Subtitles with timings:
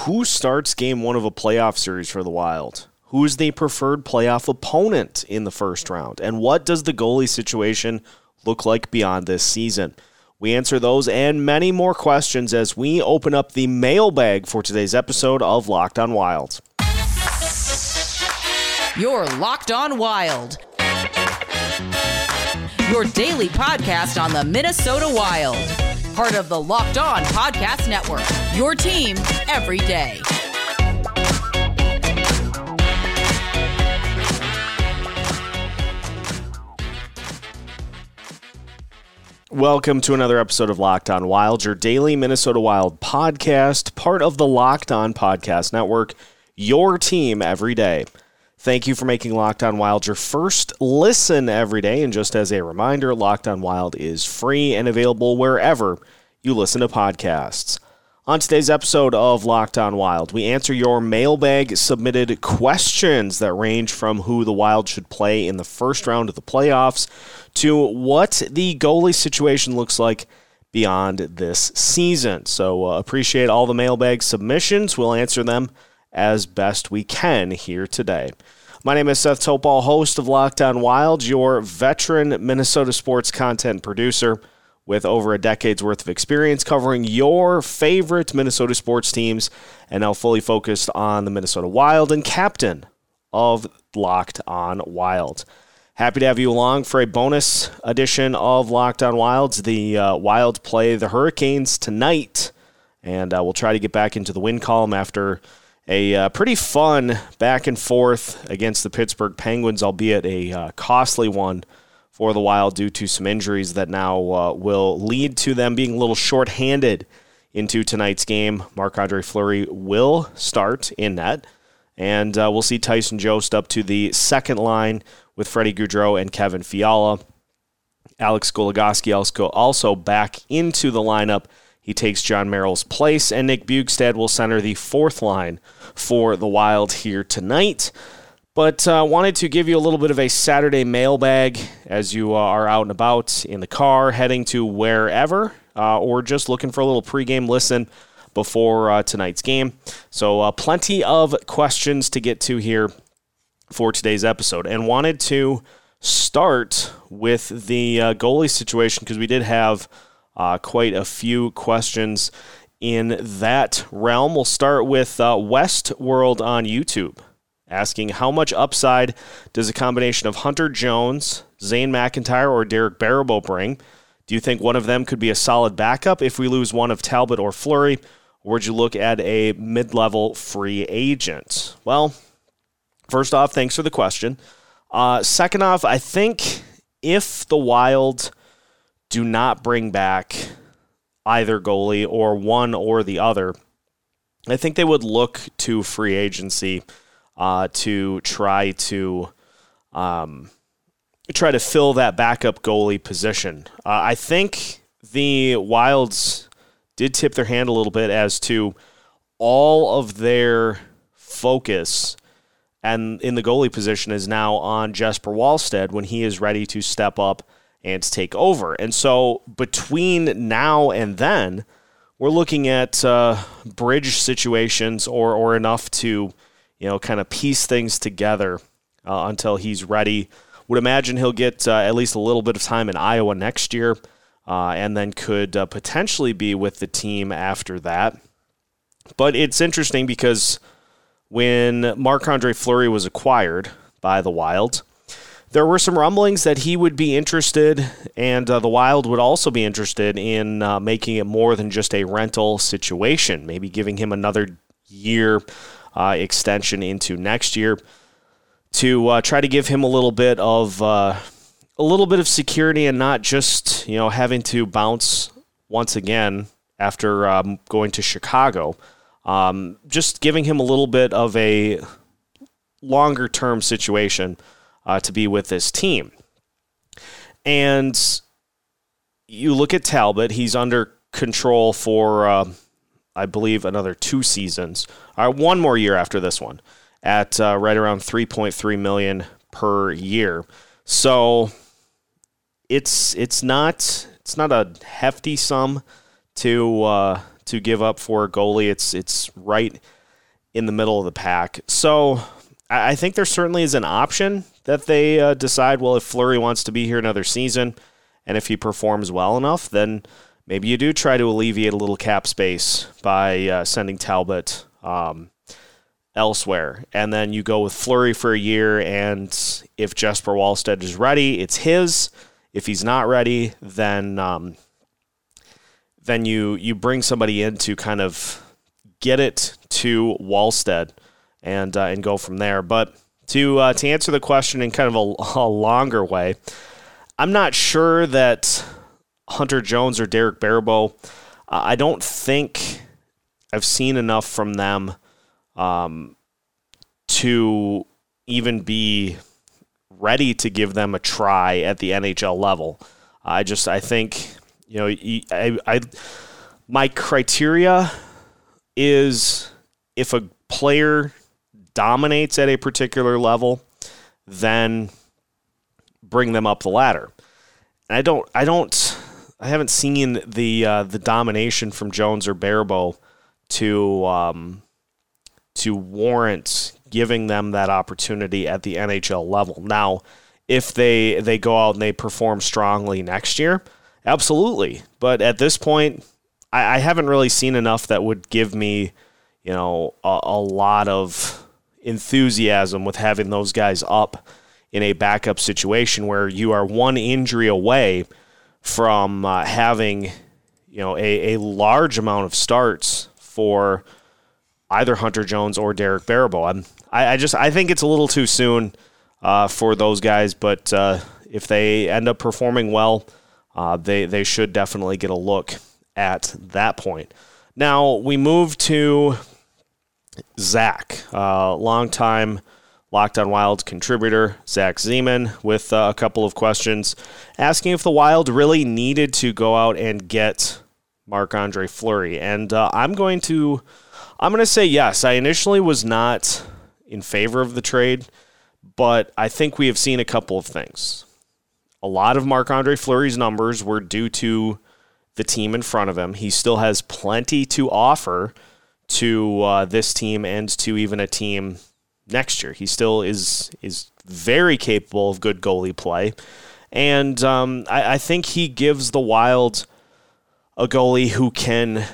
[0.00, 2.88] who starts game one of a playoff series for the Wild?
[3.08, 6.20] Who's the preferred playoff opponent in the first round?
[6.22, 8.00] And what does the goalie situation
[8.46, 9.94] look like beyond this season?
[10.38, 14.94] We answer those and many more questions as we open up the mailbag for today's
[14.94, 16.60] episode of Locked on Wild.
[18.96, 20.56] You're Locked on Wild.
[22.90, 25.58] Your daily podcast on the Minnesota Wild.
[26.14, 28.24] Part of the Locked On Podcast Network.
[28.54, 29.16] Your team
[29.52, 30.20] every day.
[39.50, 44.36] Welcome to another episode of Locked On Wild, your daily Minnesota Wild podcast, part of
[44.36, 46.14] the Locked On Podcast Network,
[46.54, 48.04] your team every day.
[48.56, 52.04] Thank you for making Locked On Wild your first listen every day.
[52.04, 55.98] And just as a reminder, Locked On Wild is free and available wherever
[56.40, 57.80] you listen to podcasts.
[58.26, 63.90] On today's episode of Locked On Wild, we answer your mailbag submitted questions that range
[63.90, 67.08] from who the Wild should play in the first round of the playoffs
[67.54, 70.26] to what the goalie situation looks like
[70.70, 72.44] beyond this season.
[72.44, 74.98] So uh, appreciate all the mailbag submissions.
[74.98, 75.70] We'll answer them
[76.12, 78.32] as best we can here today.
[78.84, 83.82] My name is Seth Topal, host of Locked On Wild, your veteran Minnesota sports content
[83.82, 84.42] producer
[84.90, 89.48] with over a decade's worth of experience covering your favorite Minnesota sports teams
[89.88, 92.84] and now fully focused on the Minnesota Wild and captain
[93.32, 95.44] of Locked On Wild.
[95.94, 99.62] Happy to have you along for a bonus edition of Locked On Wilds.
[99.62, 102.50] The uh, Wild play the Hurricanes tonight,
[103.00, 105.40] and uh, we'll try to get back into the win column after
[105.86, 111.28] a uh, pretty fun back and forth against the Pittsburgh Penguins, albeit a uh, costly
[111.28, 111.62] one
[112.20, 115.94] for the Wild due to some injuries that now uh, will lead to them being
[115.94, 117.06] a little short-handed
[117.54, 118.62] into tonight's game.
[118.76, 121.46] Marc Andre Fleury will start in net,
[121.96, 125.02] and uh, we'll see Tyson Jost up to the second line
[125.34, 127.20] with Freddie Gaudreau and Kevin Fiala.
[128.18, 129.14] Alex Goligoski
[129.54, 131.46] also back into the lineup.
[131.80, 135.58] He takes Jon Merrill's place, and Nick Bjugstad will center the fourth line
[135.94, 137.90] for the Wild here tonight.
[138.54, 141.56] But uh, wanted to give you a little bit of a Saturday mailbag
[141.86, 146.20] as you uh, are out and about in the car, heading to wherever, uh, or
[146.20, 147.88] just looking for a little pregame listen
[148.34, 149.74] before uh, tonight's game.
[150.10, 152.90] So, uh, plenty of questions to get to here
[153.70, 155.62] for today's episode, and wanted to
[156.00, 159.88] start with the uh, goalie situation because we did have
[160.62, 162.32] quite a few questions
[162.80, 164.34] in that realm.
[164.34, 167.18] We'll start with Westworld on YouTube
[167.70, 169.14] asking how much upside
[169.52, 173.78] does a combination of Hunter Jones, Zane McIntyre, or Dereck Baribeau bring?
[174.26, 176.90] Do you think one of them could be a solid backup if we lose one
[176.90, 177.98] of Talbot or Fleury?
[178.42, 181.76] Or would you look at a mid level free agent?
[181.84, 182.14] Well,
[183.08, 184.38] first off, thanks for the question.
[184.90, 186.62] Uh, second off, I think
[187.02, 188.30] if the Wild
[189.08, 190.34] do not bring back
[191.26, 193.54] either goalie or one or the other,
[194.48, 196.82] I think they would look to free agency
[197.40, 199.28] uh, to try to
[199.92, 200.50] um,
[201.32, 203.64] try to fill that backup goalie position.
[203.78, 206.48] Uh, I think the Wilds
[206.96, 208.74] did tip their hand a little bit as to
[209.38, 210.78] all of their
[211.14, 212.16] focus
[212.82, 216.80] and in the goalie position is now on Jesper Wallstedt when he is ready to
[216.80, 217.42] step up
[217.82, 218.74] and take over.
[218.74, 221.64] And so between now and then,
[222.18, 226.32] we're looking at uh, bridge situations or or enough to
[226.80, 228.58] you know, kind of piece things together
[229.06, 230.28] uh, until he's ready.
[230.66, 233.72] Would imagine he'll get uh, at least a little bit of time in Iowa next
[233.72, 233.96] year,
[234.48, 238.16] uh, and then could uh, potentially be with the team after that.
[239.16, 240.58] But it's interesting because
[241.28, 243.70] when Marc Andre Fleury was acquired
[244.00, 244.82] by the Wild,
[245.50, 249.50] there were some rumblings that he would be interested, and uh, the Wild would also
[249.50, 254.12] be interested in uh, making it more than just a rental situation, maybe giving him
[254.12, 255.42] another year
[255.94, 257.78] uh, extension into next year
[258.72, 261.18] to uh, try to give him a little bit of uh,
[261.78, 265.30] a little bit of security and not just you know having to bounce
[265.68, 266.46] once again
[266.78, 268.76] after um, going to Chicago.
[269.24, 271.80] Um, just giving him a little bit of a
[272.80, 274.38] longer term situation
[274.86, 276.10] uh, to be with this team.
[277.44, 278.20] And
[279.28, 282.44] you look at Talbot; he's under control for uh,
[283.14, 284.86] I believe, another two seasons,
[285.16, 286.60] uh, one more year after this one,
[287.02, 290.44] at uh, right around 3.3 million per year.
[290.84, 291.50] So
[292.68, 295.82] it's it's not it's not a hefty sum
[296.36, 298.70] to uh, to give up for a goalie.
[298.70, 299.78] It's it's right
[300.54, 301.60] in the middle of the pack.
[301.68, 302.20] So
[302.68, 305.80] I think there certainly is an option that they uh, decide.
[305.80, 307.74] Well, if Fleury wants to be here another season,
[308.24, 310.04] and if he performs well enough, then
[310.50, 315.30] maybe you do try to alleviate a little cap space by uh, sending Talbot um,
[316.16, 316.84] elsewhere.
[316.92, 319.28] And then you go with Fleury for a year, and
[319.78, 322.10] if Jesper Wallstedt is ready, it's his.
[322.52, 324.56] If he's not ready, then um,
[326.02, 328.44] then you you bring somebody in to kind of
[328.98, 330.90] get it to Wallstedt
[331.44, 332.60] and uh, and go from there.
[332.60, 332.96] But
[333.28, 336.34] to uh, to answer the question in kind of a, a longer way,
[337.16, 338.64] I'm not sure that
[339.30, 340.94] Hunter Jones or Dereck Baribeau.
[341.48, 342.82] Uh, I don't think
[343.52, 344.94] I've seen enough from them
[345.56, 346.16] um,
[347.08, 347.86] to
[348.26, 349.16] even be
[349.90, 352.80] ready to give them a try at the NHL level.
[353.24, 354.34] I just I think
[354.66, 355.80] you know I, I
[356.68, 357.90] my criteria
[358.76, 359.50] is
[359.96, 361.12] if a player
[361.74, 363.62] dominates at a particular level,
[364.26, 364.90] then
[366.02, 367.10] bring them up the ladder.
[367.88, 368.89] And I don't I don't
[369.40, 372.98] I haven't seen the uh, the domination from Jones or Baribeau
[373.50, 374.62] to um,
[375.54, 379.62] to warrant giving them that opportunity at the NHL level.
[379.62, 380.02] Now,
[380.46, 383.62] if they they go out and they perform strongly next year,
[384.04, 384.82] absolutely.
[384.98, 386.04] But at this point,
[386.52, 388.92] I, I haven't really seen enough that would give me,
[389.42, 391.46] you know, a, a lot of
[391.82, 394.28] enthusiasm with having those guys up
[394.70, 398.04] in a backup situation where you are one injury away
[398.60, 400.04] from uh, having,
[400.68, 403.84] you know, a, a large amount of starts for
[404.70, 406.48] either Hunter Jones or Dereck Baribeau.
[406.48, 408.74] I'm, I, I just I think it's a little too soon
[409.22, 413.06] uh, for those guys, but uh, if they end up performing well,
[413.54, 415.54] uh, they they should definitely get a look
[415.96, 417.12] at that point.
[417.56, 419.16] Now we move to
[420.38, 422.40] Zach, uh, longtime
[422.92, 426.96] Locked on Wild contributor Zach Zeman with uh, a couple of questions
[427.38, 430.60] asking if the Wild really needed to go out and get
[431.06, 432.18] Marc Andre Fleury.
[432.18, 433.62] And uh, I'm going to
[434.18, 435.04] I'm going to say yes.
[435.04, 436.44] I initially was not
[436.86, 438.06] in favor of the trade,
[438.76, 441.04] but I think we have seen a couple of things.
[441.82, 444.58] A lot of Marc Andre Fleury's numbers were due to
[445.14, 446.14] the team in front of him.
[446.14, 448.34] He still has plenty to offer
[448.88, 451.58] to uh, this team and to even a team
[452.12, 452.52] next year.
[452.52, 456.12] He still is is very capable of good goalie play,
[456.72, 459.66] and um, I, I think he gives the Wild
[460.56, 461.86] a goalie who can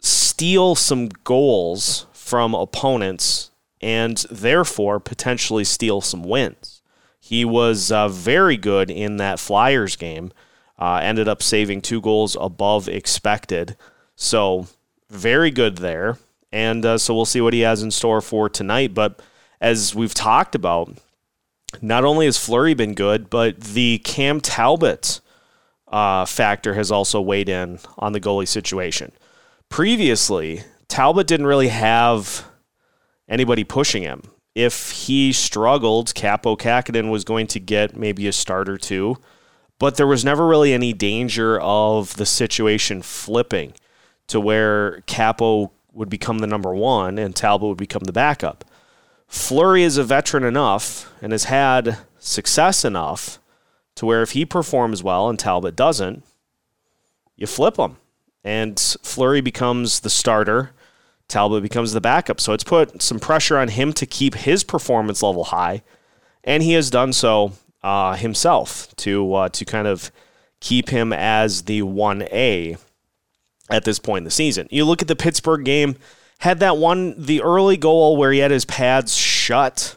[0.00, 3.50] steal some goals from opponents
[3.80, 6.82] and therefore potentially steal some wins.
[7.20, 10.32] He was uh, very good in that Flyers game.
[10.78, 13.76] Uh, ended up saving two goals above expected.
[14.16, 14.66] So,
[15.08, 16.18] very good there.
[16.52, 18.92] And uh, so we'll see what he has in store for tonight.
[18.94, 19.20] But
[19.60, 20.96] as we've talked about,
[21.80, 25.20] not only has Fleury been good, but the Cam Talbot
[25.88, 29.12] uh, factor has also weighed in on the goalie situation.
[29.68, 32.46] Previously, Talbot didn't really have
[33.28, 34.22] anybody pushing him.
[34.54, 39.16] If he struggled, Kaapo Kähkönen was going to get maybe a start or two,
[39.80, 43.72] but there was never really any danger of the situation flipping
[44.28, 48.64] to where Kaapo would become the number one and Talbot would become the backup.
[49.26, 53.38] Fleury is a veteran enough and has had success enough
[53.96, 56.24] to where if he performs well and Talbot doesn't,
[57.36, 57.96] you flip him.
[58.42, 60.72] And Fleury becomes the starter.
[61.28, 62.40] Talbot becomes the backup.
[62.40, 65.82] So it's put some pressure on him to keep his performance level high.
[66.42, 67.52] And he has done so
[67.82, 70.12] uh, himself to, uh, to kind of
[70.60, 72.78] keep him as the 1A
[73.70, 74.68] at this point in the season.
[74.70, 75.96] You look at the Pittsburgh game
[76.38, 79.96] had that one, the early goal where he had his pads shut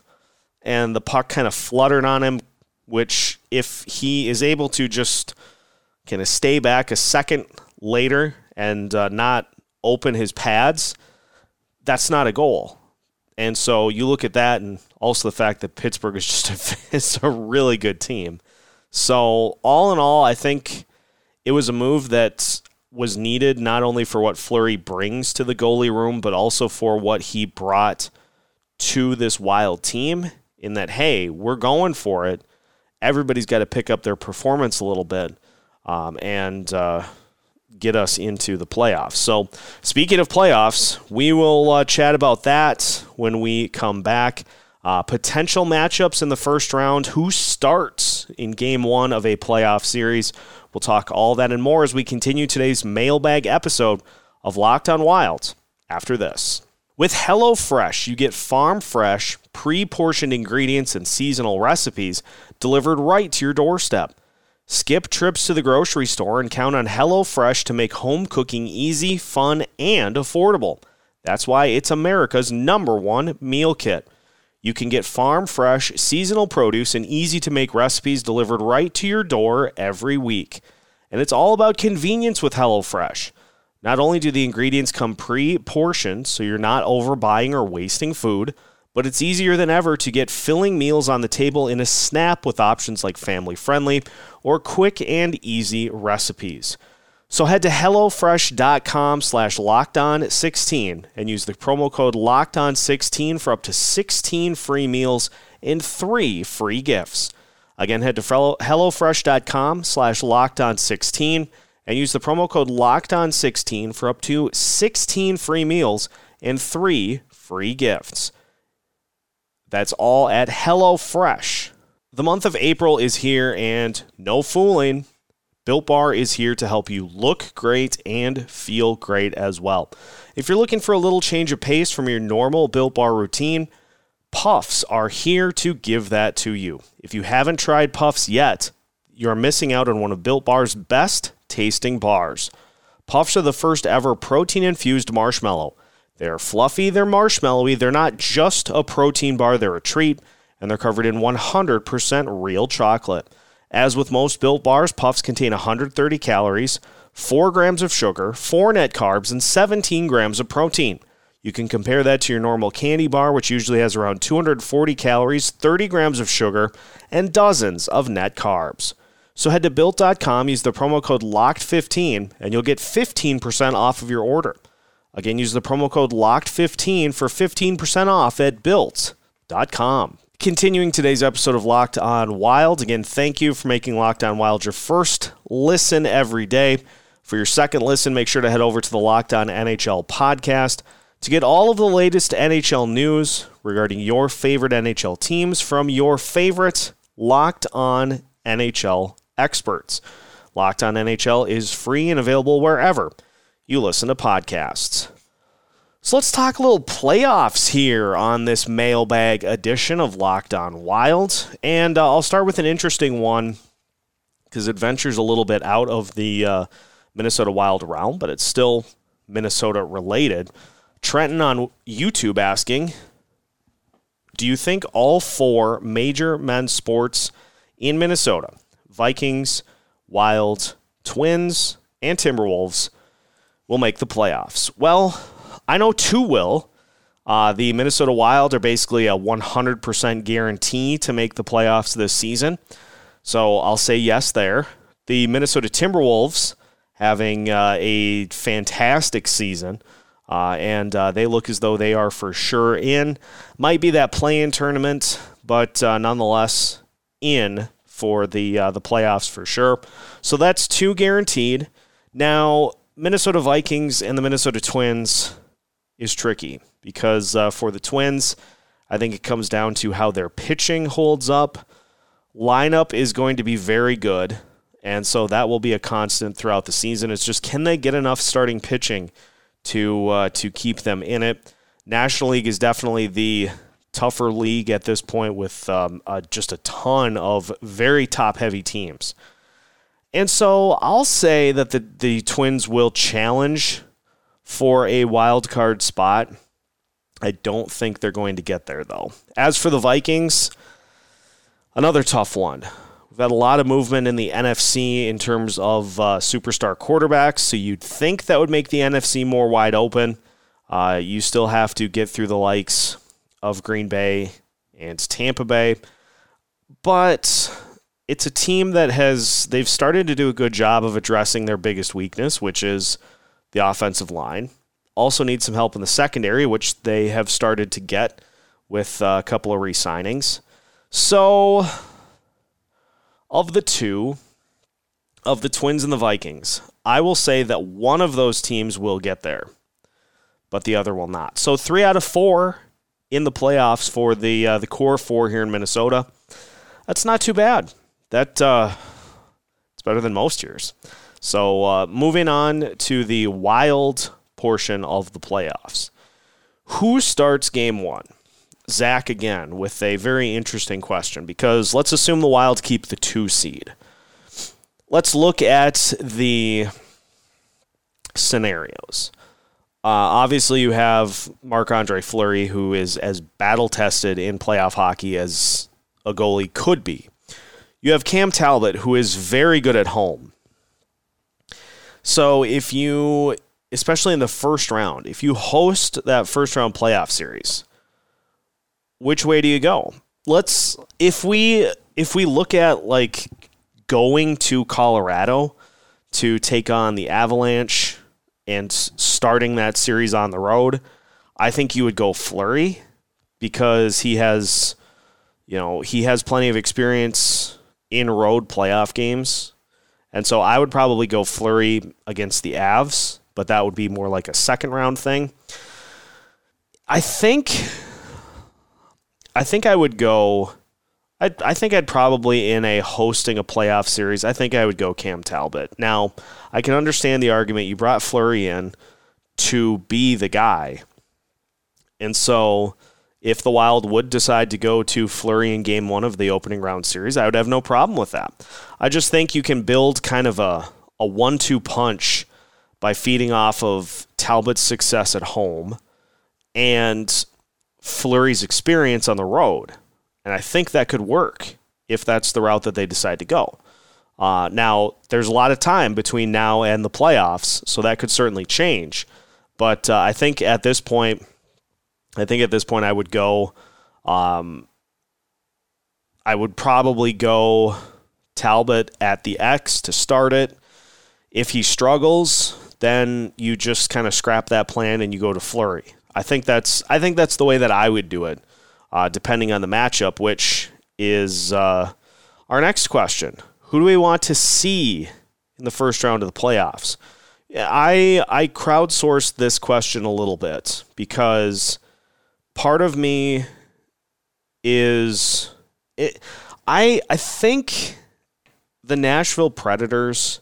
[0.61, 2.39] and the puck kind of fluttered on him,
[2.85, 5.33] which if he is able to just
[6.05, 7.45] kind of stay back a second
[7.81, 9.47] later and uh, not
[9.83, 10.95] open his pads,
[11.83, 12.79] that's not a goal.
[13.37, 16.77] And so you look at that, and also the fact that Pittsburgh is just a,
[16.95, 18.39] it's a really good team.
[18.89, 20.85] So all in all, I think
[21.45, 25.55] it was a move that was needed not only for what Fleury brings to the
[25.55, 28.09] goalie room, but also for what he brought
[28.77, 30.31] to this wild team.
[30.57, 32.43] In that, hey, we're going for it.
[32.99, 35.37] Everybody's got to pick up their performance a little bit
[35.85, 37.03] um, and uh,
[37.77, 39.13] get us into the playoffs.
[39.13, 39.49] So,
[39.81, 44.43] speaking of playoffs, we will uh, chat about that when we come back.
[44.83, 47.07] Uh, potential matchups in the first round.
[47.07, 50.31] Who starts in game one of a playoff series?
[50.73, 54.01] We'll talk all that and more as we continue today's mailbag episode
[54.43, 55.55] of Locked on Wild
[55.89, 56.61] after this.
[56.97, 62.23] With HelloFresh, you get farm fresh, pre portioned ingredients and seasonal recipes
[62.59, 64.19] delivered right to your doorstep.
[64.65, 69.17] Skip trips to the grocery store and count on HelloFresh to make home cooking easy,
[69.17, 70.81] fun, and affordable.
[71.23, 74.07] That's why it's America's number one meal kit.
[74.67, 79.07] You can get farm fresh, seasonal produce and easy to make recipes delivered right to
[79.07, 80.59] your door every week.
[81.09, 83.31] And it's all about convenience with HelloFresh.
[83.81, 88.53] Not only do the ingredients come pre portioned, so you're not overbuying or wasting food,
[88.93, 92.45] but it's easier than ever to get filling meals on the table in a snap
[92.45, 94.03] with options like family friendly
[94.43, 96.77] or quick and easy recipes.
[97.29, 103.73] So head to HelloFresh.com slash LockedOn16 and use the promo code LockedOn16 for up to
[103.73, 105.29] 16 free meals
[105.61, 107.31] and three free gifts.
[107.77, 111.49] Again, head to HelloFresh.com slash LockedOn16
[111.85, 116.09] and use the promo code LockedOn16 for up to 16 free meals
[116.41, 118.31] and three free gifts.
[119.69, 121.71] That's all at HelloFresh.
[122.13, 125.05] The month of April is here, and no fooling,
[125.67, 129.91] Built Bar is here to help you look great and feel great as well.
[130.33, 133.67] If you're looking for a little change of pace from your normal Built Bar routine,
[134.31, 136.79] Puffs are here to give that to you.
[136.99, 138.71] If you haven't tried Puffs yet,
[139.13, 142.49] you're missing out on one of Built Bar's best tasting bars.
[143.05, 145.75] Puffs are the first ever protein infused marshmallow.
[146.15, 150.21] They're fluffy, they're marshmallowy, they're not just a protein bar, they're a treat,
[150.61, 153.29] and they're covered in 100% real chocolate.
[153.71, 156.79] As with most built bars, puffs contain 130 calories,
[157.11, 160.99] 4 grams of sugar, 4 net carbs, and 17 grams of protein.
[161.41, 165.49] You can compare that to your normal candy bar, which usually has around 240 calories,
[165.51, 166.71] 30 grams of sugar,
[167.11, 168.93] and dozens of net carbs.
[169.33, 174.09] So head to built.com, use the promo code LOCKED15, and you'll get 15% off of
[174.09, 174.55] your order.
[175.13, 180.17] Again, use the promo code LOCKED15 for 15% off at built.com.
[180.39, 182.83] Continuing today's episode of Locked On Wild.
[182.83, 186.77] Again, thank you for making Locked On Wild your first listen every day.
[187.23, 190.83] For your second listen, make sure to head over to the Locked On NHL podcast
[191.21, 196.19] to get all of the latest NHL news regarding your favorite NHL teams from your
[196.19, 200.01] favorite Locked On NHL experts.
[200.53, 203.11] Locked On NHL is free and available wherever
[203.65, 205.09] you listen to podcasts.
[206.01, 211.57] So let's talk a little playoffs here on this mailbag edition of Locked On Wild.
[211.61, 213.57] And uh, I'll start with an interesting one
[214.45, 216.65] because it ventures a little bit out of the uh,
[217.13, 218.85] Minnesota Wild realm, but it's still
[219.27, 220.49] Minnesota related.
[221.01, 222.93] Trenton on YouTube asking
[224.37, 227.31] Do you think all four major men's sports
[227.77, 228.55] in Minnesota,
[228.87, 229.63] Vikings,
[230.07, 232.89] Wild, Twins, and Timberwolves,
[233.67, 234.71] will make the playoffs?
[234.77, 235.19] Well,
[235.67, 236.69] I know two will.
[237.25, 242.57] Uh, the Minnesota Wild are basically a 100% guarantee to make the playoffs this season.
[243.21, 244.67] So I'll say yes there.
[245.07, 246.55] The Minnesota Timberwolves
[246.93, 249.81] having uh, a fantastic season.
[250.29, 253.17] Uh, and uh, they look as though they are for sure in.
[253.57, 256.81] Might be that play-in tournament, but uh, nonetheless
[257.21, 259.79] in for the uh, the playoffs for sure.
[260.21, 261.69] So that's two guaranteed.
[262.13, 265.37] Now Minnesota Vikings and the Minnesota Twins
[265.97, 268.35] is tricky because uh, for the Twins,
[268.89, 271.69] I think it comes down to how their pitching holds up.
[272.35, 274.37] Lineup is going to be very good,
[274.83, 277.11] and so that will be a constant throughout the season.
[277.11, 279.11] It's just can they get enough starting pitching
[279.63, 281.53] to uh, to keep them in it?
[281.85, 283.49] National League is definitely the
[283.91, 288.61] tougher league at this point with um, uh, just a ton of very top heavy
[288.61, 289.15] teams.
[290.13, 293.81] And so I'll say that the, the Twins will challenge
[294.47, 296.31] for a wild card spot.
[297.21, 299.11] I don't think they're going to get there, though.
[299.35, 300.51] As for the Vikings,
[301.75, 302.63] another tough one.
[303.11, 307.39] We've had a lot of movement in the NFC in terms of uh, superstar quarterbacks,
[307.39, 310.17] so you'd think that would make the NFC more wide open.
[310.69, 312.95] Uh, you still have to get through the likes
[313.43, 314.31] of Green Bay
[314.79, 315.75] and Tampa Bay,
[316.83, 317.53] but
[318.07, 321.57] it's a team that has they've started to do a good job of addressing their
[321.57, 322.97] biggest weakness, which is
[323.57, 324.49] the offensive line.
[324.95, 328.21] Also need some help in the secondary, which they have started to get
[328.69, 330.41] with a couple of re-signings.
[330.89, 331.65] So,
[333.29, 334.17] of the two,
[335.23, 338.99] of the Twins and the Vikings, I will say that one of those teams will
[338.99, 339.47] get there,
[340.49, 341.37] but the other will not.
[341.37, 342.59] So, three out of four
[343.11, 346.07] in the playoffs for the uh, the core four here in Minnesota.
[346.85, 347.73] That's not too bad.
[348.11, 348.75] That uh,
[349.73, 350.73] it's better than most years.
[351.19, 355.89] So uh, moving on to the Wild portion of the playoffs.
[356.65, 358.05] Who starts game one?
[358.69, 363.29] Zach again with a very interesting question because let's assume the Wild keep the two
[363.29, 363.73] seed.
[364.89, 366.67] Let's look at the
[368.15, 369.11] scenarios.
[369.83, 369.87] Uh,
[370.19, 375.69] obviously, you have Marc Andre Fleury, who is as battle tested in playoff hockey as
[376.05, 377.07] a goalie could be.
[377.79, 380.33] You have Cam Talbot, who is very good at home.
[382.07, 383.35] So, if you,
[383.73, 387.65] especially in the first round, if you host that first round playoff series,
[388.97, 389.93] which way do you go?
[390.25, 393.27] Let's if we if we look at like
[393.87, 395.57] going to Colorado
[396.13, 397.97] to take on the Avalanche
[398.47, 400.79] and starting that series on the road,
[401.35, 402.83] I think you would go Fleury
[403.39, 404.75] because he has,
[405.45, 407.59] you know, he has plenty of experience
[407.91, 409.51] in road playoff games.
[410.13, 414.07] And so I would probably go Fleury against the Avs, but that would be more
[414.07, 415.31] like a second round thing.
[416.87, 417.69] I think
[419.35, 420.53] I think I would go
[421.19, 424.23] I, I think I'd probably in a hosting a playoff series.
[424.23, 425.77] I think I would go Cam Talbot.
[425.79, 426.13] Now,
[426.53, 428.73] I can understand the argument you brought Fleury in
[429.37, 430.83] to be the guy,
[431.99, 432.75] and so
[433.21, 436.61] if the Wild would decide to go to Fleury in Game One of the opening
[436.61, 438.45] round series, I would have no problem with that.
[438.79, 440.69] I just think you can build kind of a
[440.99, 442.25] a one-two punch
[442.79, 445.77] by feeding off of Talbot's success at home
[446.55, 447.25] and
[447.81, 449.73] Fleury's experience on the road.
[450.25, 451.55] And I think that could work
[451.87, 453.59] if that's the route that they decide to go.
[454.19, 458.09] Uh, now, there's a lot of time between now and the playoffs, so that could
[458.09, 459.07] certainly change.
[459.57, 461.25] But uh, I think at this point,
[462.17, 463.53] I think at this point I would go.
[464.05, 464.67] Um,
[466.25, 467.77] I would probably go
[468.35, 470.57] Talbot at the X to start it.
[471.31, 475.39] If he struggles, then you just kind of scrap that plan and you go to
[475.39, 475.93] Fleury.
[476.15, 478.39] I think that's I think that's the way that I would do it
[478.91, 481.93] uh, depending on the matchup, which is uh,
[482.49, 483.37] our next question.
[483.59, 485.09] Who do we want to see
[485.59, 486.97] in the first round of the playoffs?
[487.55, 491.79] I I crowdsourced this question a little bit because
[492.57, 493.45] part of me
[494.63, 495.53] is
[495.95, 496.19] it,
[496.67, 497.97] I I think
[498.83, 500.41] the Nashville Predators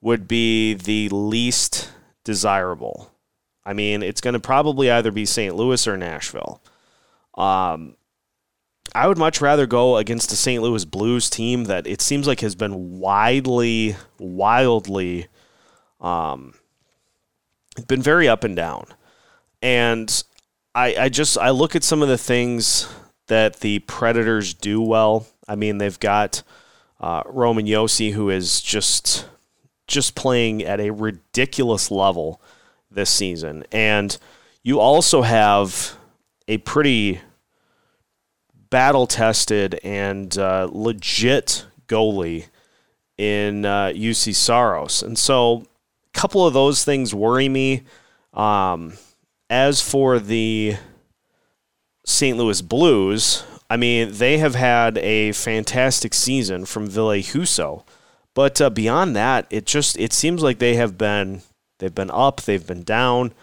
[0.00, 1.90] would be the least
[2.24, 3.10] desirable.
[3.64, 5.54] I mean, it's going to probably either be St.
[5.54, 6.60] Louis or Nashville.
[7.34, 7.96] Um,
[8.94, 10.62] I would much rather go against the St.
[10.62, 15.28] Louis Blues team that it seems like has been widely, wildly,
[16.00, 16.54] um,
[17.86, 18.86] been very up and down.
[19.62, 20.24] And
[20.74, 22.88] I, I just I look at some of the things
[23.26, 25.26] that the Predators do well.
[25.46, 26.42] I mean, they've got
[27.00, 29.26] uh, Roman Josi, who is just
[29.86, 32.40] just playing at a ridiculous level
[32.90, 34.16] this season, and
[34.62, 35.96] you also have
[36.48, 37.20] a pretty
[38.70, 42.46] battle tested and uh, legit goalie
[43.18, 45.02] in uh, Saros.
[45.02, 45.66] And so
[46.14, 47.82] a couple of those things worry me.
[48.32, 48.94] Um,
[49.52, 50.76] as for the
[52.06, 52.38] St.
[52.38, 57.84] Louis Blues, I mean, they have had a fantastic season from Ville Husso.
[58.32, 61.42] But uh, beyond that, it just it seems like they have been
[61.78, 63.34] they've been up, they've been down,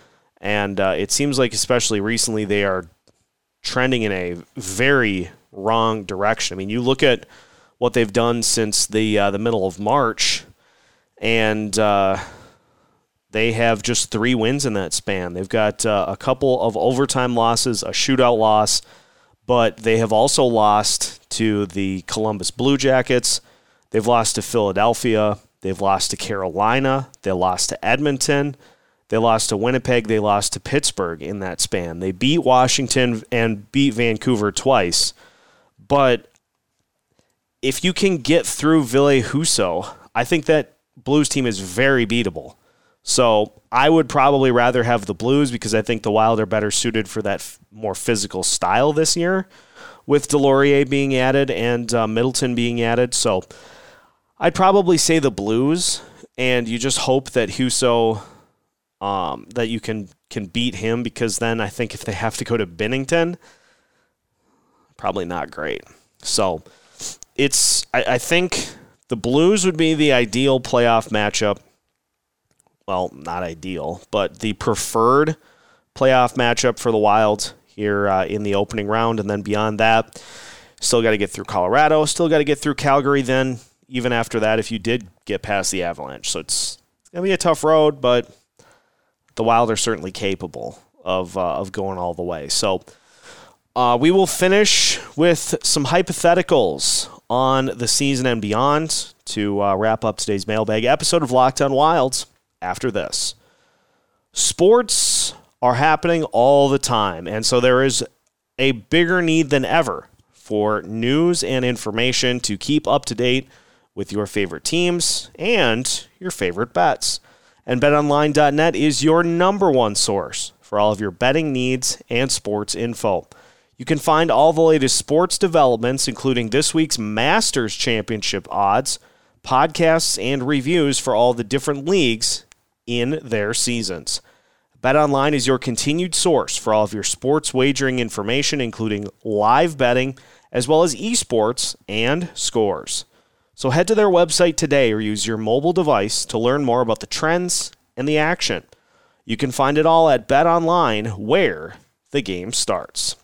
[0.41, 2.89] and uh, it seems like especially recently they are
[3.61, 6.55] trending in a very wrong direction.
[6.55, 7.27] I mean, you look at
[7.77, 10.43] what they've done since the uh, the middle of March,
[11.19, 12.17] and uh,
[13.31, 15.33] they have just three wins in that span.
[15.33, 18.81] They've got uh, a couple of overtime losses, a shootout loss,
[19.45, 23.41] but they have also lost to the Columbus Blue Jackets.
[23.91, 25.37] They've lost to Philadelphia.
[25.61, 27.09] They've lost to Carolina.
[27.21, 28.55] They lost to Edmonton.
[29.09, 30.07] They lost to Winnipeg.
[30.07, 31.99] They lost to Pittsburgh in that span.
[31.99, 35.13] They beat Washington and beat Vancouver twice.
[35.87, 36.31] But
[37.61, 42.55] if you can get through Ville Husso, I think that Blues team is very beatable.
[43.03, 46.71] So I would probably rather have the Blues because I think the Wild are better
[46.71, 49.47] suited for that f- more physical style this year,
[50.05, 53.13] with Deslauriers being added and uh, Middleton being added.
[53.13, 53.43] So
[54.37, 56.01] I'd probably say the Blues,
[56.37, 58.21] and you just hope that Husso
[59.01, 62.43] um, that you can can beat him because then I think if they have to
[62.43, 63.37] go to Binnington,
[64.97, 65.83] probably not great.
[66.21, 66.63] So
[67.35, 68.69] it's I, I think
[69.07, 71.59] the Blues would be the ideal playoff matchup.
[72.89, 75.37] Well, not ideal, but the preferred
[75.93, 80.19] playoff matchup for the Wild here uh, in the opening round, and then beyond that,
[80.81, 83.21] still got to get through Colorado, still got to get through Calgary.
[83.21, 86.79] Then even after that, if you did get past the Avalanche, so it's
[87.13, 88.35] gonna be a tough road, but
[89.35, 92.49] the Wild are certainly capable of uh, of going all the way.
[92.49, 92.83] So
[93.75, 100.03] uh, we will finish with some hypotheticals on the season and beyond to uh, wrap
[100.03, 102.25] up today's mailbag episode of Locked On Wilds.
[102.61, 103.35] After this,
[104.33, 108.03] sports are happening all the time, and so there is
[108.57, 113.47] a bigger need than ever for news and information to keep up to date
[113.95, 117.19] with your favorite teams and your favorite bets.
[117.65, 122.75] And betonline.net is your number one source for all of your betting needs and sports
[122.75, 123.27] info.
[123.77, 128.99] You can find all the latest sports developments, including this week's Masters Championship odds,
[129.43, 132.45] podcasts, and reviews for all the different leagues
[132.89, 134.19] in their seasons.
[134.81, 140.17] BetOnline is your continued source for all of your sports wagering information, including live betting,
[140.51, 143.05] as well as esports and scores.
[143.53, 146.99] So head to their website today or use your mobile device to learn more about
[146.99, 148.63] the trends and the action.
[149.23, 151.75] You can find it all at BetOnline, where
[152.09, 153.15] the game starts.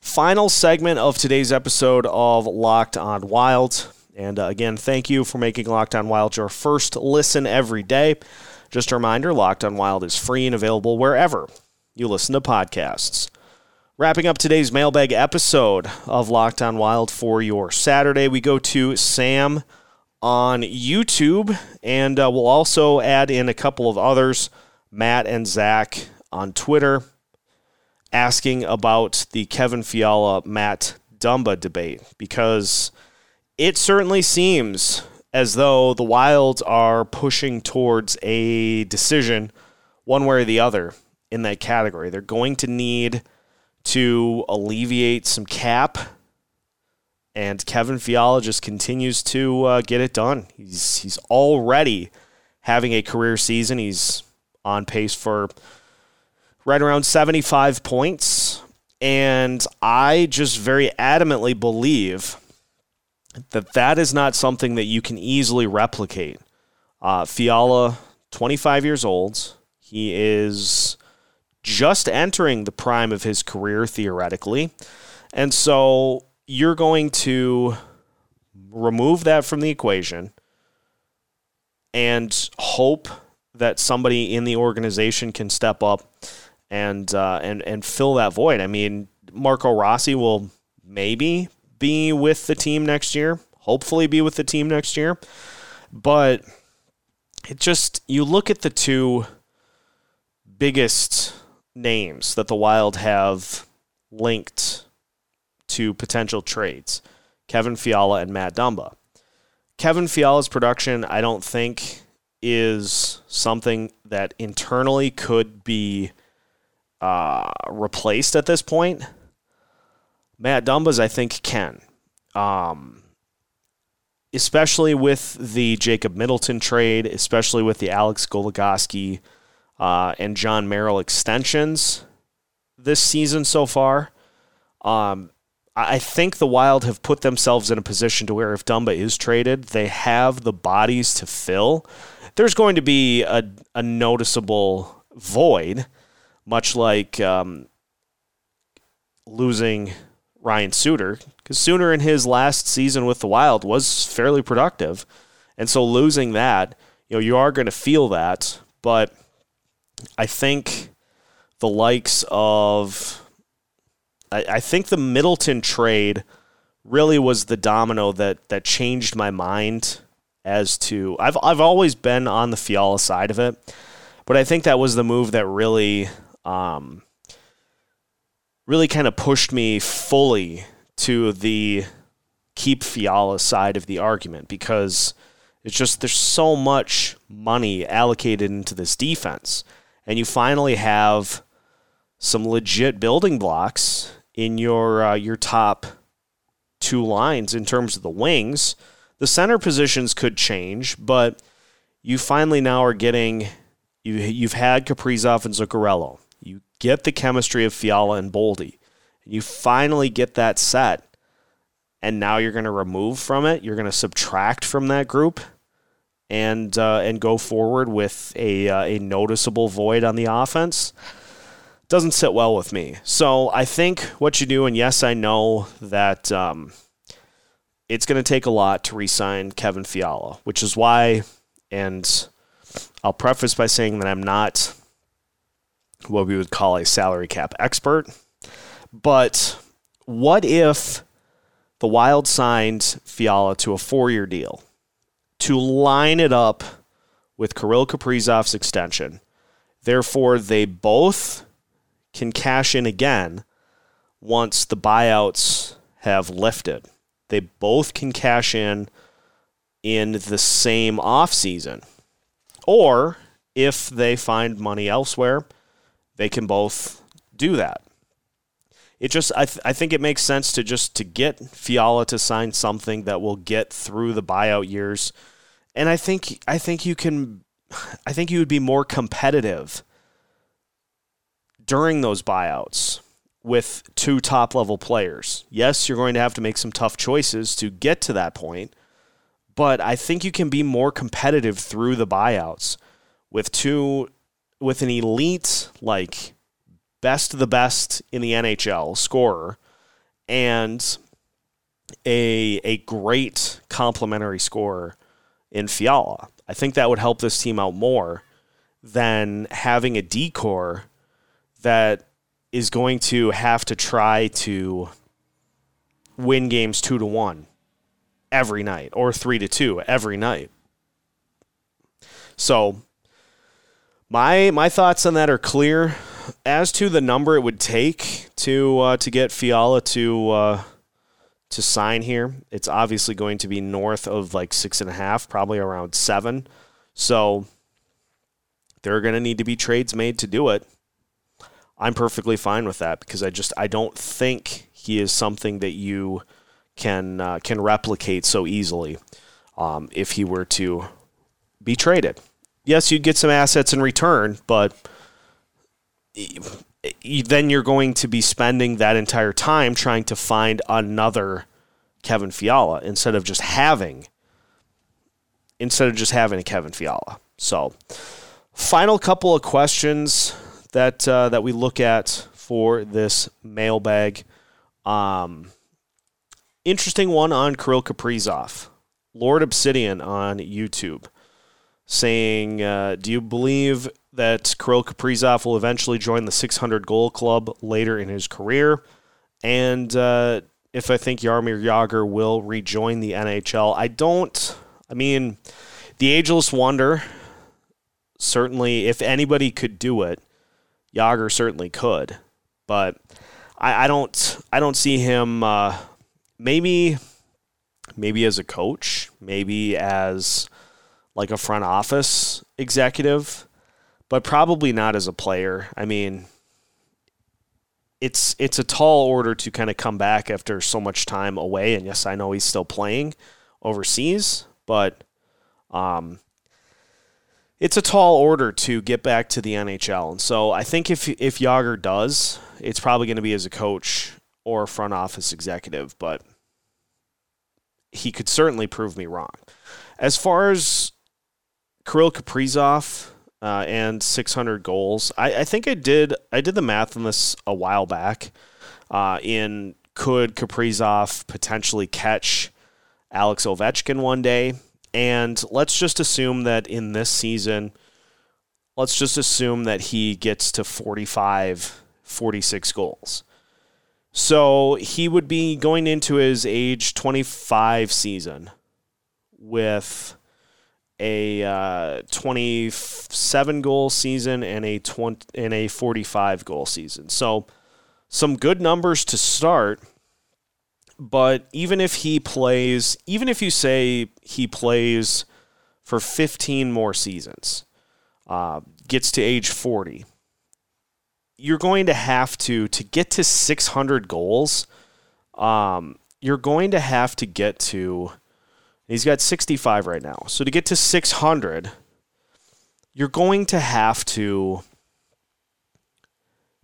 [0.00, 3.92] Final segment of today's episode of Locked on Wild.
[4.16, 8.14] And uh, again, thank you for making Locked on Wild your first listen every day.
[8.70, 11.48] Just a reminder Locked on Wild is free and available wherever
[11.94, 13.30] you listen to podcasts.
[13.96, 18.94] Wrapping up today's mailbag episode of Locked On Wild for your Saturday, we go to
[18.94, 19.64] Sam
[20.20, 24.50] on YouTube, and uh, we'll also add in a couple of others,
[24.90, 27.02] Matt and Zach on Twitter,
[28.12, 32.92] asking about the Kevin Fiala Matt Dumba debate because
[33.56, 35.02] it certainly seems
[35.32, 39.50] as though the Wilds are pushing towards a decision
[40.04, 40.94] one way or the other
[41.30, 42.10] in that category.
[42.10, 43.22] They're going to need
[43.84, 45.98] to alleviate some cap.
[47.34, 50.46] And Kevin Fiala just continues to uh, get it done.
[50.56, 52.10] He's he's already
[52.62, 53.78] having a career season.
[53.78, 54.22] He's
[54.64, 55.48] on pace for
[56.64, 58.62] right around 75 points.
[59.00, 62.36] And I just very adamantly believe
[63.50, 66.38] that that is not something that you can easily replicate.
[67.00, 67.98] Uh, Fiala,
[68.30, 69.54] 25 years old.
[69.78, 70.96] He is
[71.62, 74.70] just entering the prime of his career theoretically.
[75.32, 77.76] And so you're going to
[78.70, 80.32] remove that from the equation
[81.94, 83.08] and hope
[83.54, 86.02] that somebody in the organization can step up
[86.70, 88.60] and uh, and and fill that void.
[88.60, 90.50] I mean, Marco Rossi will
[90.84, 95.18] maybe be with the team next year, hopefully be with the team next year,
[95.92, 96.42] but
[97.48, 99.26] it just you look at the two
[100.58, 101.34] biggest
[101.74, 103.66] names that the Wild have
[104.10, 104.84] linked
[105.68, 107.02] to potential trades
[107.46, 108.94] Kevin Fiala and Matt Dumba.
[109.76, 112.02] Kevin Fiala's production, I don't think,
[112.42, 116.10] is something that internally could be
[117.00, 119.02] uh, replaced at this point.
[120.38, 121.80] Matt Dumba's, I think, can.
[122.34, 123.02] Um,
[124.32, 129.20] especially with the Jacob Middleton trade, especially with the Alex Goligoski
[129.78, 132.04] uh, and Jon Merrill extensions
[132.76, 134.10] this season so far.
[134.82, 135.30] Um,
[135.74, 139.16] I think the Wild have put themselves in a position to where if Dumba is
[139.16, 141.86] traded, they have the bodies to fill.
[142.34, 145.86] There's going to be a, a noticeable void,
[146.44, 147.68] much like um,
[149.24, 149.92] losing
[150.48, 155.06] Ryan Suter, because Suter in his last season with the Wild was fairly productive.
[155.56, 156.74] And so losing that,
[157.08, 159.12] you know, you are going to feel that, but–
[160.16, 160.90] I think
[161.60, 163.20] the likes of
[164.30, 166.24] I, I think the Middleton trade
[166.84, 170.00] really was the domino that that changed my mind
[170.44, 173.56] as to I've I've always been on the Fiala side of it,
[174.24, 176.08] but I think that was the move that really
[176.44, 177.02] um,
[178.68, 180.62] really kind of pushed me fully
[180.94, 181.84] to the
[182.54, 185.14] keep Fiala side of the argument because
[185.64, 189.64] it's just there's so much money allocated into this defense
[190.06, 191.42] and you finally have
[192.18, 195.86] some legit building blocks in your uh, your top
[196.78, 198.76] two lines in terms of the wings.
[199.18, 201.40] The center positions could change, but
[202.02, 203.48] you finally now are getting
[204.04, 206.18] you you've had Kaprizov and Zuccarello.
[206.78, 208.78] Get the chemistry of Fiala and Boldy.
[209.24, 211.16] You finally get that set,
[212.00, 213.62] and now you're going to remove from it.
[213.62, 215.40] You're going to subtract from that group
[216.30, 220.92] and uh, and go forward with a uh, a noticeable void on the offense
[221.88, 222.96] doesn't sit well with me.
[223.02, 226.72] So I think what you do, and yes, I know that um,
[227.88, 231.22] it's going to take a lot to re-sign Kevin Fiala, which is why,
[231.70, 232.28] and
[233.02, 234.74] I'll preface by saying that I'm not
[236.06, 238.06] what we would call a salary cap expert.
[238.92, 239.58] But
[240.04, 241.02] what if
[241.80, 244.62] the Wild signed Fiala to a four year deal
[245.40, 246.64] to line it up
[247.36, 249.20] with Kirill Kaprizov's extension?
[249.82, 251.44] Therefore, they both
[252.12, 253.44] can cash in again
[254.20, 256.86] once the buyouts have lifted.
[257.28, 258.88] They both can cash in
[259.82, 261.84] in the same offseason.
[262.66, 263.16] Or
[263.54, 265.44] if they find money elsewhere,
[266.18, 267.00] they can both
[267.34, 267.82] do that.
[269.00, 272.18] It just I, th- I think it makes sense to just to get Fiala to
[272.18, 275.12] sign something that will get through the buyout years.
[275.74, 277.44] And I think I think you can
[278.06, 279.84] I think you would be more competitive
[281.64, 283.00] during those buyouts
[283.44, 285.44] with two top level players.
[285.48, 288.74] Yes, you're going to have to make some tough choices to get to that point,
[289.54, 292.76] but I think you can be more competitive through the buyouts
[293.30, 294.08] with two
[294.60, 296.34] with an elite like
[297.00, 299.58] best of the best in the NHL scorer
[300.28, 300.98] and
[302.04, 304.96] a a great complementary scorer
[305.50, 306.28] in Fiala.
[306.46, 308.22] I think that would help this team out more
[308.82, 310.84] than having a decor
[311.62, 312.08] that
[312.52, 314.88] is going to have to try to
[316.16, 317.46] win games two to one
[318.30, 320.50] every night or three to two every night.
[322.36, 322.82] So
[324.10, 325.96] my my thoughts on that are clear.
[326.44, 330.62] As to the number it would take to uh, to get Fiala to uh,
[331.50, 335.28] to sign here, it's obviously going to be north of like six and a half,
[335.28, 336.46] probably around seven.
[336.92, 337.46] So
[338.82, 340.66] there are going to need to be trades made to do it.
[341.78, 345.70] I'm perfectly fine with that because I just I don't think he is something that
[345.70, 346.22] you
[346.76, 348.98] can uh, can replicate so easily
[349.56, 350.86] um, if he were to
[351.62, 352.20] be traded.
[352.68, 354.76] Yes, you'd get some assets in return, but
[357.24, 361.46] then you're going to be spending that entire time trying to find another
[362.02, 364.06] Kevin Fiala instead of just having
[365.58, 367.18] instead of just having a Kevin Fiala.
[367.38, 367.72] So,
[368.52, 370.36] final couple of questions
[370.72, 374.24] that uh, that we look at for this mailbag.
[374.84, 375.52] Um,
[376.66, 378.68] interesting one on Kirill Kaprizov,
[379.14, 381.06] Lord Obsidian on YouTube,
[381.88, 387.56] saying, uh, "Do you believe that Kirill Kaprizov will eventually join the 600 goal club
[387.60, 388.84] later in his career?"
[389.42, 394.56] And uh, if I think Jaromir Jagr will rejoin the NHL, I don't.
[394.88, 395.38] I mean,
[395.98, 397.02] the ageless wonder.
[398.18, 400.20] Certainly, if anybody could do it,
[400.94, 402.16] Jagr certainly could,
[402.66, 402.96] but
[403.56, 405.42] I, I don't I don't see him.
[405.42, 405.76] Uh,
[406.38, 406.98] maybe
[407.96, 410.48] maybe as a coach, maybe as
[411.18, 413.48] like a front office executive,
[414.08, 415.66] but probably not as a player.
[415.76, 416.26] I mean,
[418.00, 421.74] it's it's a tall order to kind of come back after so much time away.
[421.74, 423.14] And yes, I know he's still playing
[423.62, 425.02] overseas, but
[425.72, 426.20] um,
[427.58, 430.12] it's a tall order to get back to the NHL.
[430.12, 433.50] And so I think if if Jagr does, it's probably going to be as a
[433.50, 434.12] coach
[434.44, 436.22] or a front office executive, but
[437.90, 439.34] he could certainly prove me wrong.
[439.98, 440.92] As far as
[441.90, 446.96] Kirill Kaprizov uh, and 600 goals, I, I, think I did I did the math
[446.98, 448.30] on this a while back.
[448.90, 452.52] Uh, in could Kaprizov potentially catch
[453.10, 454.54] Alex Ovechkin one day?
[454.92, 457.72] And let's just assume that in this season,
[458.76, 463.24] let's just assume that he gets to 45, 46 goals.
[464.12, 468.50] So he would be going into his age 25 season
[469.38, 470.17] with
[471.00, 477.08] a uh, 27 goal season and a 20 and a 45 goal season.
[477.08, 477.46] So
[478.08, 479.80] some good numbers to start
[480.98, 485.24] but even if he plays, even if you say he plays
[485.84, 487.64] for 15 more seasons,
[488.26, 490.04] uh, gets to age 40,
[491.36, 494.66] you're going to have to, to get to 600 goals,
[495.34, 498.10] um, you're going to have to get to,
[498.88, 500.24] he's got 65 right now.
[500.26, 501.70] So to get to 600,
[502.94, 504.62] you're going to have to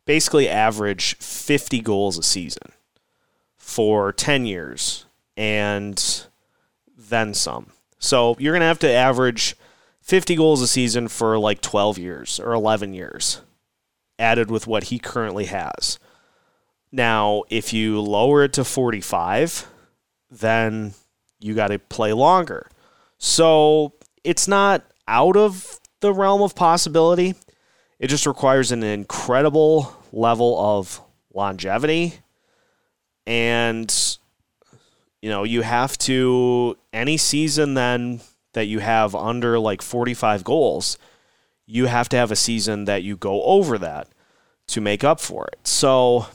[0.05, 2.73] basically average 50 goals a season
[3.57, 5.07] for 10 years
[5.37, 6.27] and
[6.97, 7.69] then some.
[7.99, 9.57] So you're going to have to average
[10.01, 13.41] 50 goals a season for like 12 years or 11 years,
[14.19, 15.99] added with what he currently has.
[16.93, 19.67] Now, if you lower it to 45,
[20.31, 20.95] then
[21.45, 22.71] you got to play longer.
[23.19, 23.93] So
[24.25, 27.35] it's not out of the realm of possibility.
[27.99, 31.03] It just requires an incredible level of
[31.35, 32.15] longevity.
[33.27, 33.95] And,
[35.21, 38.23] you know, you have to, any season then
[38.55, 40.97] that you have under like 45 goals,
[41.67, 44.09] you have to have a season that you go over that
[44.69, 45.59] to make up for it.
[45.67, 46.27] So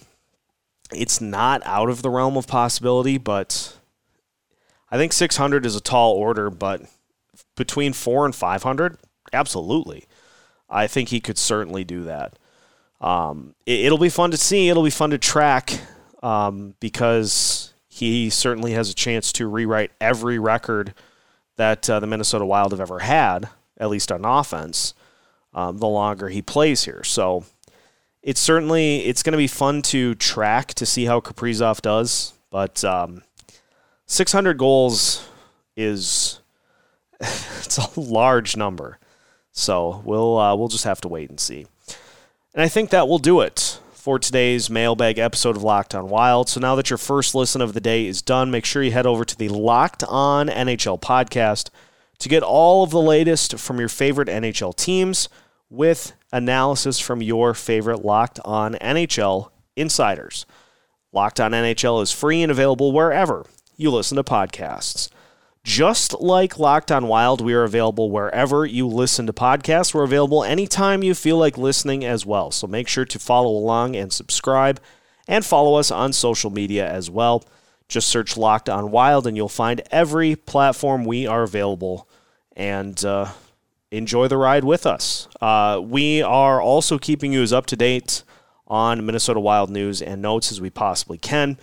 [0.94, 3.79] it's not out of the realm of possibility, but
[4.92, 6.82] I think 600 is a tall order, but
[7.56, 8.98] between 4 and 500,
[9.34, 10.06] absolutely.
[10.70, 12.38] I think he could certainly do that.
[13.02, 14.70] Um, it, will be fun to see.
[14.70, 15.80] It'll be fun to track
[16.22, 20.94] um, because he certainly has a chance to rewrite every record
[21.56, 24.94] that uh, the Minnesota Wild have ever had, at least on offense,
[25.54, 27.04] um, the longer he plays here.
[27.04, 27.46] So
[28.22, 32.34] it's certainly it's going to be fun to track to see how Kaprizov does.
[32.50, 33.24] But um,
[34.10, 35.24] 600 goals
[35.78, 36.40] is
[37.20, 38.98] it's a large number.
[39.52, 41.68] So we'll uh, we'll just have to wait and see.
[42.54, 46.50] And I think that will do it for today's mailbag episode of Locked On Wild.
[46.50, 49.06] So now that your first listen of the day is done, make sure you head
[49.06, 51.70] over to the Locked On NHL podcast
[52.18, 55.30] to get all of the latest from your favorite NHL teams
[55.70, 60.48] with analysis from your favorite Locked On NHL insiders.
[61.14, 63.46] Locked On NHL is free and available wherever
[63.80, 65.10] you listen to podcasts.
[65.64, 69.94] Just like Locked On Wild, we are available wherever you listen to podcasts.
[69.94, 72.52] We're available anytime you feel like listening as well.
[72.52, 74.82] So make sure to follow along and subscribe
[75.28, 77.46] and follow us on social media as well.
[77.88, 82.08] Just search Locked On Wild and you'll find every platform we are available.
[82.58, 83.30] And uh,
[83.92, 85.30] enjoy the ride with us.
[85.40, 88.24] Uh, we are also keeping you as up to date
[88.68, 91.58] on Minnesota Wild news and notes as we possibly can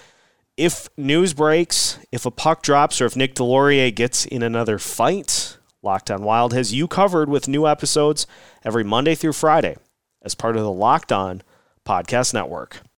[0.57, 5.59] if news breaks, if a puck drops, or if Nick Deslauriers gets in another fight,
[5.83, 8.27] Locked On Wild has you covered with new episodes
[8.65, 9.77] every Monday through Friday
[10.23, 11.43] as part of the Locked On
[11.85, 12.81] Podcast Network.